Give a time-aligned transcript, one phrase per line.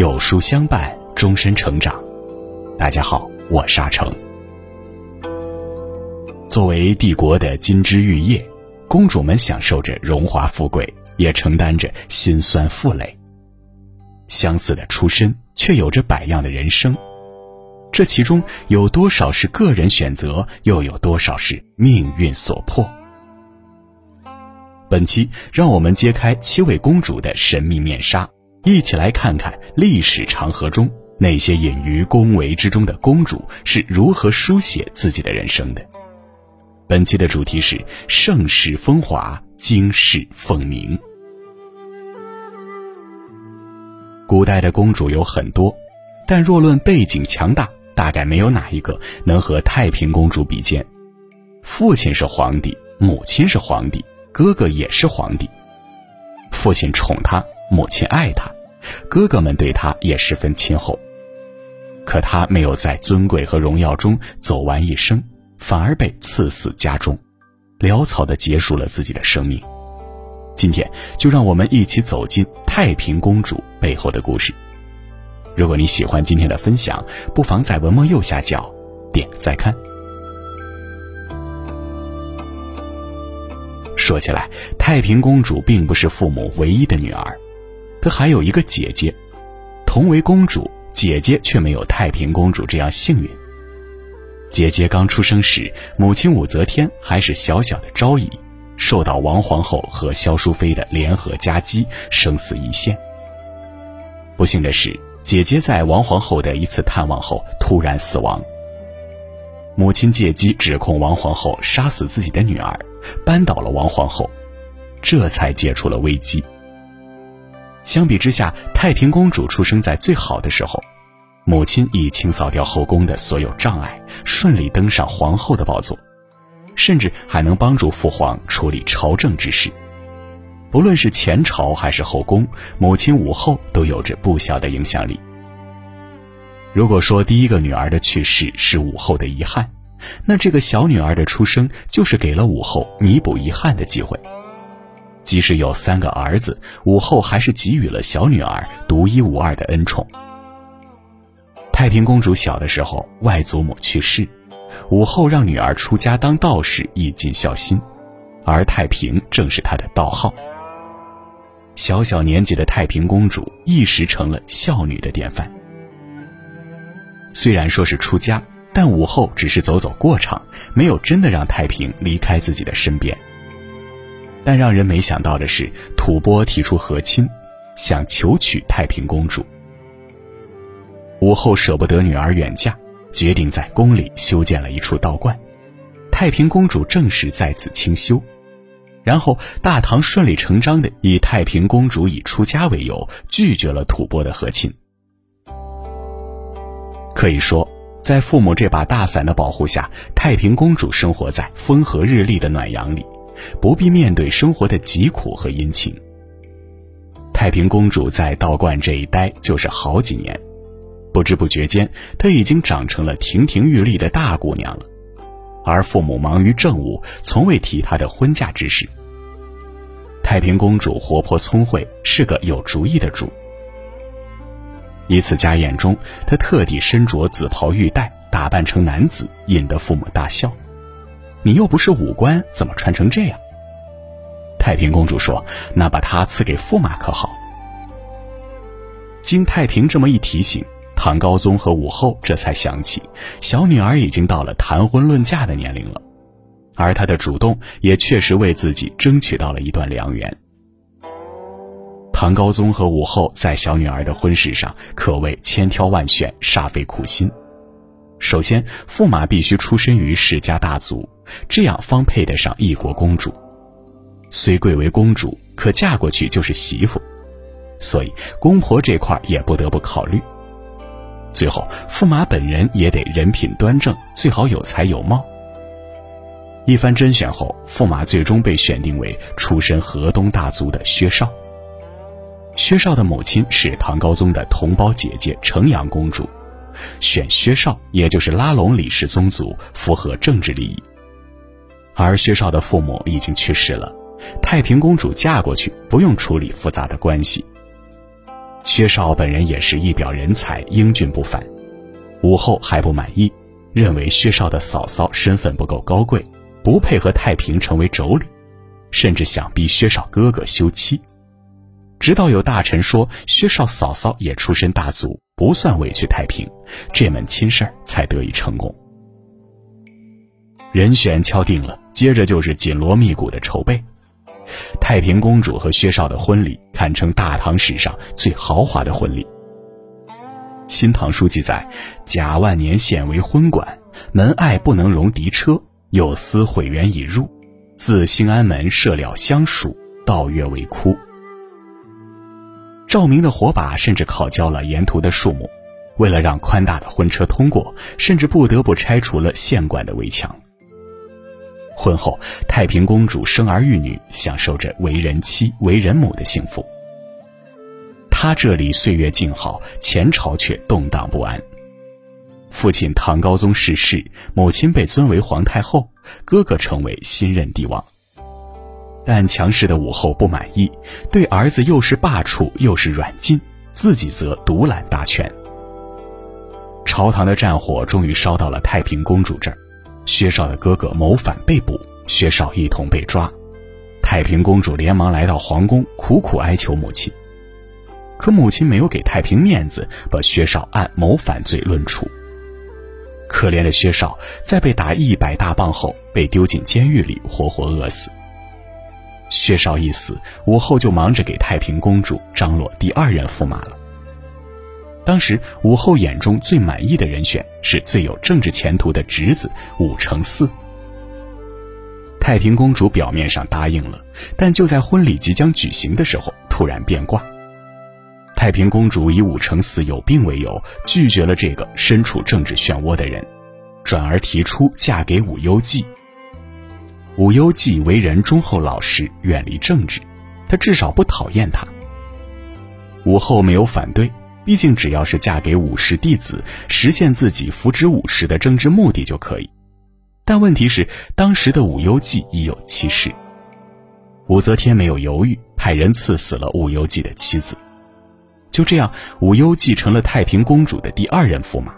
[0.00, 1.94] 有书相伴，终身成长。
[2.78, 4.10] 大家好，我沙成。
[6.48, 8.42] 作为帝国的金枝玉叶，
[8.88, 13.14] 公主们享受着荣华富贵，也承担着辛酸负累。
[14.26, 16.96] 相似的出身，却有着百样的人生。
[17.92, 22.88] 这其中有多少是个人选择，又有多少是命运所迫？
[24.88, 28.26] 本期让我们揭开七位公主的神秘面纱，
[28.64, 35.82] 一起来看看历史长河中那些隐于宫闱之中的公主是如何书写自己的人生的。
[36.86, 40.98] 本期的主题是盛世风华，惊世凤鸣。
[44.26, 45.74] 古代的公主有很多，
[46.26, 47.68] 但若论背景强大。
[47.92, 50.82] 大概没有哪一个能和太平公主比肩。
[51.62, 55.46] 父亲是皇帝，母亲是皇帝，哥哥也是皇帝。
[56.50, 58.50] 父亲宠她，母亲爱她，
[59.08, 60.98] 哥哥们对她也十分亲厚。
[62.04, 65.22] 可她没有在尊贵和荣耀中走完一生，
[65.58, 67.18] 反而被赐死家中，
[67.78, 69.60] 潦草的结束了自己的生命。
[70.54, 74.52] 今天就让我们一起走进太平公主背后的故事。
[75.56, 78.72] 如果你喜欢今天的分享，不妨在文末右下角
[79.12, 79.74] 点个再看。
[83.96, 87.38] 说起来，太平公主并不是父母唯一的女儿，
[88.00, 89.14] 她还有一个姐姐，
[89.86, 93.28] 同为公主，姐姐却没有太平公主这样幸运。
[94.50, 98.28] 姐姐刚出生时，母亲武则天还是小小的昭仪，
[98.76, 102.98] 受到王皇后和萧淑妃的联合夹击，生死一线。
[104.36, 104.98] 不幸的是。
[105.22, 108.42] 姐姐在王皇后的一次探望后突然死亡。
[109.76, 112.76] 母亲借机指控王皇后杀死自己的女儿，
[113.24, 114.28] 扳倒了王皇后，
[115.02, 116.42] 这才解除了危机。
[117.82, 120.82] 相比之下，太平公主出生在最好的时候，
[121.44, 125.98] 母亲已清扫掉后宫的所有障碍，顺利登上皇后的宝座，
[126.74, 129.70] 甚至还能帮助父皇处理朝政之事。
[130.70, 132.46] 不论是前朝还是后宫，
[132.78, 135.18] 母亲武后都有着不小的影响力。
[136.72, 139.68] 如果说第一个女儿的去世是武后的遗憾，
[140.24, 144.16] 那这个小女儿的出生就是给了武后弥补遗憾的机会。
[145.22, 150.06] 即使有三个儿子，武后还是给予了小女儿独一无二的恩宠。
[151.72, 154.28] 太平公主小的时候，外祖母去世，
[154.90, 157.80] 武后让女儿出家当道士，以尽孝心，
[158.44, 160.34] 而太平正是她的道号。
[161.74, 165.50] 小小年纪的太平公主一时成了孝女的典范。
[167.32, 168.42] 虽然说是出家，
[168.72, 170.42] 但武后只是走走过场，
[170.74, 173.16] 没有真的让太平离开自己的身边。
[174.44, 177.28] 但让人没想到的是，吐蕃提出和亲，
[177.76, 179.44] 想求娶太平公主。
[181.20, 182.74] 武后舍不得女儿远嫁，
[183.12, 185.38] 决定在宫里修建了一处道观，
[186.10, 188.22] 太平公主正式在此清修。
[189.02, 194.72] 然后，大唐顺理成章的以太平公主已出家为由，拒绝了吐蕃的和亲。
[197.14, 197.68] 可以说，
[198.02, 203.04] 在父母这把大伞的保护下，太平公主生活在风和日丽的暖阳里，
[203.60, 205.94] 不必面对生活的疾苦和阴晴。
[207.32, 210.38] 太平公主在道观这一待就是好几年，
[211.12, 214.84] 不知不觉间，她已经长成了亭亭玉立的大姑娘了。
[215.64, 218.88] 而父母忙于政务，从未提她的婚嫁之事。
[220.22, 223.30] 太平公主活泼聪慧，是个有主意的主。
[225.06, 225.96] 一次家宴中，
[226.26, 230.52] 她特地身着紫袍玉带，打扮成男子，引得父母大笑
[231.42, 233.38] ：“你又不是武官，怎么穿成这样？”
[234.58, 237.30] 太平公主说：“那把她赐给驸马可好？”
[239.22, 240.64] 经太平这么一提醒。
[240.96, 243.02] 唐高宗和武后这才想起，
[243.40, 246.02] 小女儿已经到了谈婚论嫁的年龄了，
[246.76, 250.36] 而她的主动也确实为自己争取到了一段良缘。
[252.12, 257.30] 唐高宗和武后在小女儿的婚事上可谓千挑万选，煞费苦心。
[258.18, 261.08] 首先，驸马必须出身于世家大族，
[261.48, 263.32] 这样方配得上一国公主。
[264.30, 267.00] 虽贵为公主，可嫁过去就是媳妇，
[267.80, 270.20] 所以公婆这块也不得不考虑。
[271.32, 275.24] 最后，驸马本人也得人品端正，最好有才有貌。
[276.66, 281.28] 一番甄选后，驸马最终被选定为出身河东大族的薛绍。
[282.56, 286.28] 薛绍的母亲是唐高宗的同胞姐姐成阳公主，
[287.00, 290.82] 选薛绍也就是拉拢李氏宗族，符合政治利益。
[292.02, 293.94] 而薛绍的父母已经去世了，
[294.42, 297.44] 太平公主嫁过去不用处理复杂的关系。
[298.64, 301.42] 薛绍本人也是一表人才，英俊不凡。
[302.22, 303.32] 武后还不满意，
[303.72, 306.24] 认为薛绍的嫂嫂身份不够高贵，
[306.62, 308.22] 不配和太平成为妯娌，
[308.90, 311.00] 甚至想逼薛绍哥哥休妻。
[311.98, 316.46] 直到有大臣说薛绍嫂嫂也出身大族，不算委屈太平，
[316.92, 318.74] 这门亲事儿才得以成功。
[320.72, 323.82] 人选敲定了，接着就是紧锣密鼓的筹备。
[324.80, 329.24] 太平公主和薛绍的婚礼堪称大唐史上最豪华的婚礼。
[330.66, 331.68] 《新唐书》记载，
[332.04, 333.78] 贾万年献为婚馆，
[334.12, 335.60] 门外不能容敌车，
[335.90, 337.28] 有司毁园已入，
[337.76, 339.76] 自兴安门设了相属，
[340.06, 340.96] 道月为窟。
[342.86, 345.48] 照明的火把甚至烤焦了沿途的树木，
[345.96, 350.34] 为了让宽大的婚车通过，甚至不得不拆除了县馆的围墙。
[351.80, 356.62] 婚后，太平公主生儿育女，享受着为人妻、为人母的幸福。
[358.10, 361.40] 她这里岁月静好，前朝却动荡不安。
[362.50, 364.04] 父亲唐高宗逝世，
[364.34, 365.88] 母亲被尊为皇太后，
[366.26, 367.82] 哥哥成为新任帝王。
[369.06, 370.70] 但强势的武后不满意，
[371.10, 373.40] 对儿子又是罢黜又是软禁，
[373.72, 375.32] 自己则独揽大权。
[376.84, 379.56] 朝堂的战火终于烧到了太平公主这儿。
[380.10, 383.32] 薛绍的哥哥谋反被捕，薛绍一同被抓，
[384.02, 387.12] 太平公主连忙来到皇宫，苦苦哀求母亲。
[388.18, 392.10] 可母亲没有给太平面子，把薛绍按谋反罪论处。
[393.28, 398.10] 可怜的薛绍在被打一百大棒后，被丢进监狱里，活活饿死。
[399.30, 403.78] 薛绍一死，武后就忙着给太平公主张罗第二任驸马了。
[405.04, 410.48] 当时武后眼中最满意的人选是最有政治前途的侄子武承嗣。
[412.20, 414.04] 太平公主表面上答应了，
[414.36, 417.22] 但就在婚礼即将举行的时候突然变卦。
[418.36, 423.26] 太平公主以武承嗣有病为由，拒绝了这个身处政治漩涡的人，
[423.82, 425.84] 转而提出嫁给武攸暨。
[427.16, 430.00] 武攸暨为人忠厚老实，远离政治，
[430.48, 431.66] 他至少不讨厌他。
[433.04, 434.10] 武后没有反对。
[434.50, 439.48] 毕竟，只要是嫁给武氏弟子，实现自己扶植武氏的政治目的就可以。
[440.24, 443.14] 但问题是，当时的武攸暨已有妻室。
[444.26, 447.56] 武则天没有犹豫，派人赐死了武攸暨的妻子。
[448.50, 451.72] 就这样，武攸暨成了太平公主的第二任驸马。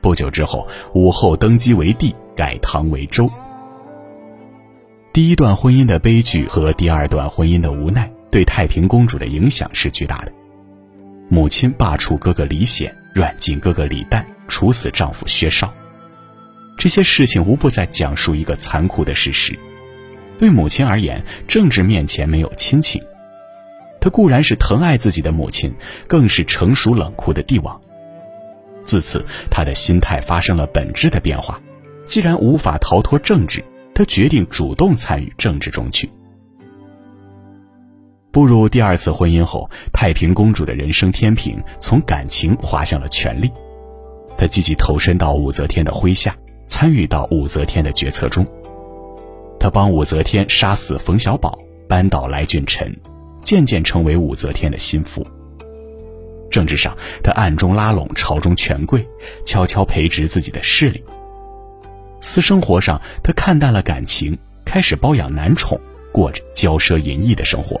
[0.00, 3.30] 不久之后，武后登基为帝，改唐为周。
[5.12, 10.32] 第一段婚姻的悲剧和第二段婚姻的无奈，对太平公主的影响是巨大的。
[11.34, 15.74] 母亲罢黜哥哥李显，软禁哥哥李旦，处死丈夫薛绍，
[16.78, 19.58] 这些事情无不在讲述一个残酷的事实：
[20.38, 23.02] 对母亲而言，政治面前没有亲情。
[24.00, 25.74] 他固然是疼爱自己的母亲，
[26.06, 27.80] 更是成熟冷酷的帝王。
[28.84, 31.60] 自此，他的心态发生了本质的变化。
[32.06, 36.08] 既然无法逃脱政治，他决定主动参与政治中去。
[38.34, 43.48] 步入第二次婚姻后，太平公主的人生天平从感情滑向了权力。
[44.36, 46.36] 她积极投身到武则天的麾下，
[46.66, 48.44] 参与到武则天的决策中。
[49.60, 51.56] 她帮武则天杀死冯小宝，
[51.88, 52.92] 扳倒来俊臣，
[53.40, 55.24] 渐渐成为武则天的心腹。
[56.50, 59.06] 政治上，她暗中拉拢朝中权贵，
[59.44, 61.00] 悄悄培植自己的势力。
[62.20, 67.80] 私生活上，她看淡了感情，开始包养男宠，过着骄奢淫逸的生活。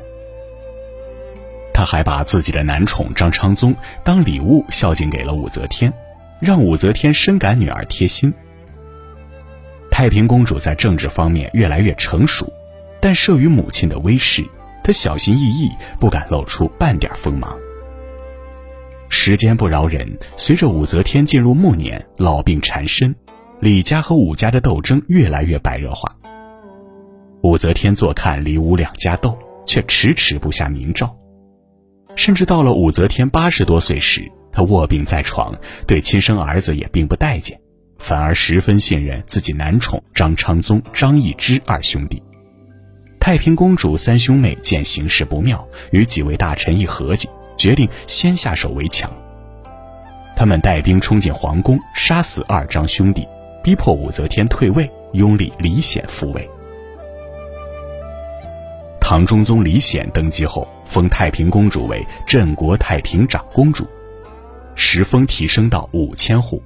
[1.74, 5.92] 他还把自己的男宠张昌宗当礼物孝敬给了武则天，
[6.40, 8.32] 让武则天深感女儿贴心。
[9.90, 12.50] 太平公主在政治方面越来越成熟，
[13.00, 14.44] 但慑于母亲的威势，
[14.84, 17.58] 她小心翼翼，不敢露出半点锋芒。
[19.08, 23.14] 时间不饶人，随着武则天进入暮年，老病缠身，
[23.58, 26.16] 李家和武家的斗争越来越白热化。
[27.42, 31.12] 武则天坐看李武两家斗，却迟迟不下明诏。
[32.16, 35.54] 甚至到了武则天八十多岁时，她卧病在床，
[35.86, 37.58] 对亲生儿子也并不待见，
[37.98, 42.22] 反而十分信任自己男宠张昌宗、张易之二兄弟。
[43.18, 49.10] 太平公主三兄妹见形势不妙，与几位大臣一合计，决定先下手为强。
[50.36, 53.26] 他们带兵冲进皇宫，杀死二张兄弟，
[53.62, 56.48] 逼迫武则天退位，拥立李显复位。
[59.00, 63.86] 唐中宗李显登基后，封太平公主为镇国太平长公主，
[64.74, 66.62] 时封提升到五千户，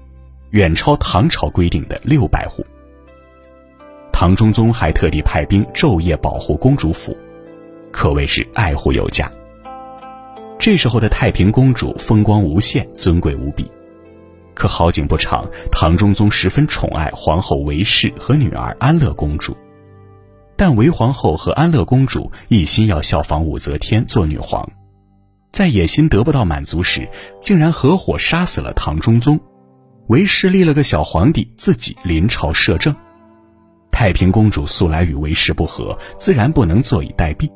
[0.51, 2.65] 远超唐朝规定的六百户。
[4.13, 7.17] 唐中宗还特地派兵昼夜保护公主府，
[7.93, 9.31] 可谓是爱护有加。
[10.59, 13.65] 这时候的太平公主风光无限，尊贵无比。
[14.55, 19.57] 可好景不长，唐中宗十分宠爱皇后韦氏和女儿安乐公主，
[20.59, 24.69] 但韦皇后和安乐公主一心要效仿武则天做女皇，
[25.53, 27.09] 在野心得不到满足时，
[27.41, 29.39] 竟然合伙杀死了唐中宗。
[30.09, 32.93] 韦氏立了个小皇帝，自己临朝摄政。
[33.93, 37.49] 太平公主素来与韦氏不和，自然不能坐以待毙。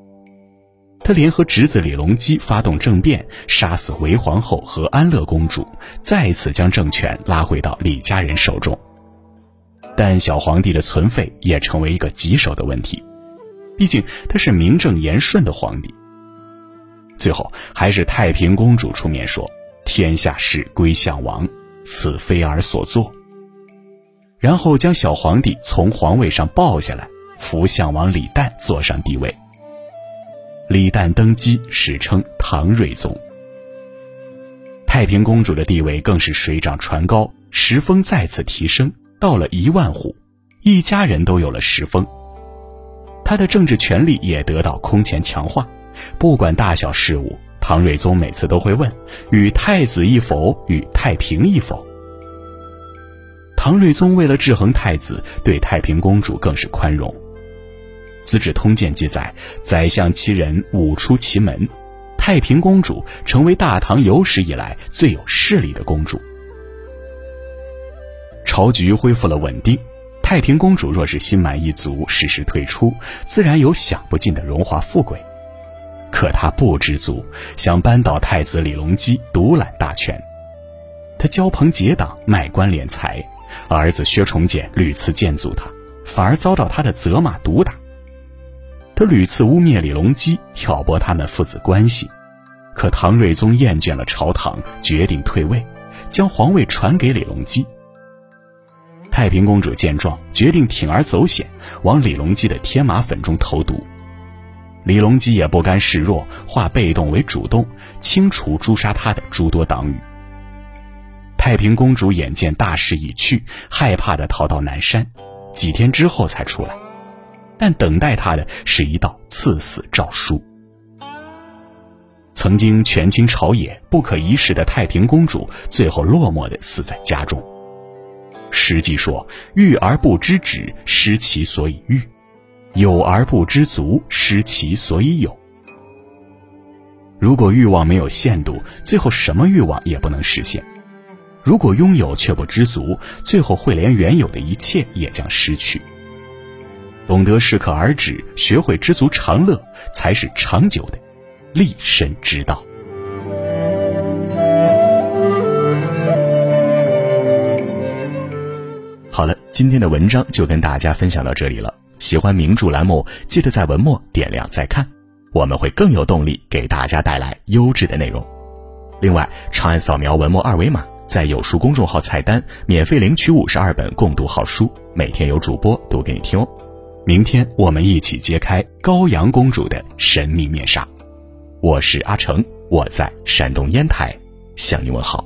[1.01, 5.67] 他联合侄子李隆基发动政变，杀死韦皇后和安乐公主，
[6.03, 8.79] 再次将政权拉回到李家人手中。
[9.97, 13.03] 但小皇帝的存废也成为一个棘手的问题，
[13.77, 15.95] 毕竟他是名正言顺的皇帝。
[17.17, 19.49] 最后还是太平公主出面说
[19.85, 21.47] ：“天下事归项王，
[21.85, 23.13] 此非儿所做。”
[24.41, 27.07] 然后将小皇帝从皇位上抱下来，
[27.39, 29.33] 扶项王李旦坐上帝位。
[30.69, 33.17] 李旦登基，史称唐睿宗。
[34.87, 40.17] 太平公主的地位更是水涨船高，时风再次提升到了一万户，
[40.63, 42.05] 一家人都有了食封。
[43.25, 45.65] 他的政治权力也得到空前强化，
[46.19, 48.91] 不管大小事务，唐睿宗每次都会问
[49.31, 50.61] ：“与太子一否？
[50.67, 51.87] 与太平一否？”
[53.57, 57.09] 唐睿宗为了制衡太子，对太平公主更是宽容。
[58.25, 61.69] 《资治通鉴》记载，宰相七人五出其门，
[62.19, 66.21] 太平公主成为大唐有史以来最有势力的公主。
[68.45, 69.79] 朝局恢复了稳定，
[70.23, 72.95] 太平公主若是心满意足，适时退出，
[73.27, 75.19] 自然有享不尽的荣华富贵。
[76.11, 77.25] 可她不知足，
[77.57, 80.23] 想扳倒太子李隆基，独揽大权。
[81.19, 83.25] 她交朋结党，卖官敛财，
[83.69, 85.71] 儿子薛崇简屡次谏阻她，
[86.05, 87.75] 反而遭到他的责骂毒打。
[88.95, 92.09] 他屡次污蔑李隆基，挑拨他们父子关系，
[92.75, 95.65] 可唐睿宗厌倦了朝堂，决定退位，
[96.11, 97.65] 将皇位传给李隆基。
[99.13, 101.47] 太平公主见状，决定铤而走险，
[101.83, 103.87] 往李隆基的天麻粉中投毒。
[104.85, 107.65] 李隆基也不甘示弱，化被动为主动，
[108.01, 109.95] 清除诛杀他的诸多党羽。
[111.37, 115.07] 太平公主眼见大势已去，害怕的逃到南山，
[115.53, 116.71] 几天之后才出来。
[117.59, 120.43] 但等待她的是一道赐死诏书。
[122.33, 127.52] 曾经权倾朝野、不可一世的太平公主，最后落寞的死在家中。
[128.53, 131.99] 实际说：“欲而不知止，失其所以欲；
[132.75, 135.37] 有而不知足，失其所以有。”
[137.19, 140.63] 如果欲望没有限度，最后什么欲望也不能实现；
[141.43, 145.81] 如果拥有却不知足，最后会连原有的一切也将失去。
[147.09, 149.61] 懂得适可而止，学会知足常乐，
[149.95, 150.99] 才是长久的
[151.53, 152.63] 立身之道。
[159.15, 161.73] 好了，今天的文章就跟大家分享到这里了。
[161.99, 164.89] 喜欢名著栏目，记得在文末点亮再看，
[165.35, 168.27] 我们会更有动力给大家带来优质的内容。
[169.03, 176.49] 另外，长按扫描文末二维码，在有书公众号菜单免费领取五十二本共读好书，每天有主播读给你听哦。
[177.05, 180.89] 明天我们一起揭开高阳公主的神秘面纱。
[181.61, 184.17] 我是阿成，我在山东烟台
[184.57, 185.23] 向你问好。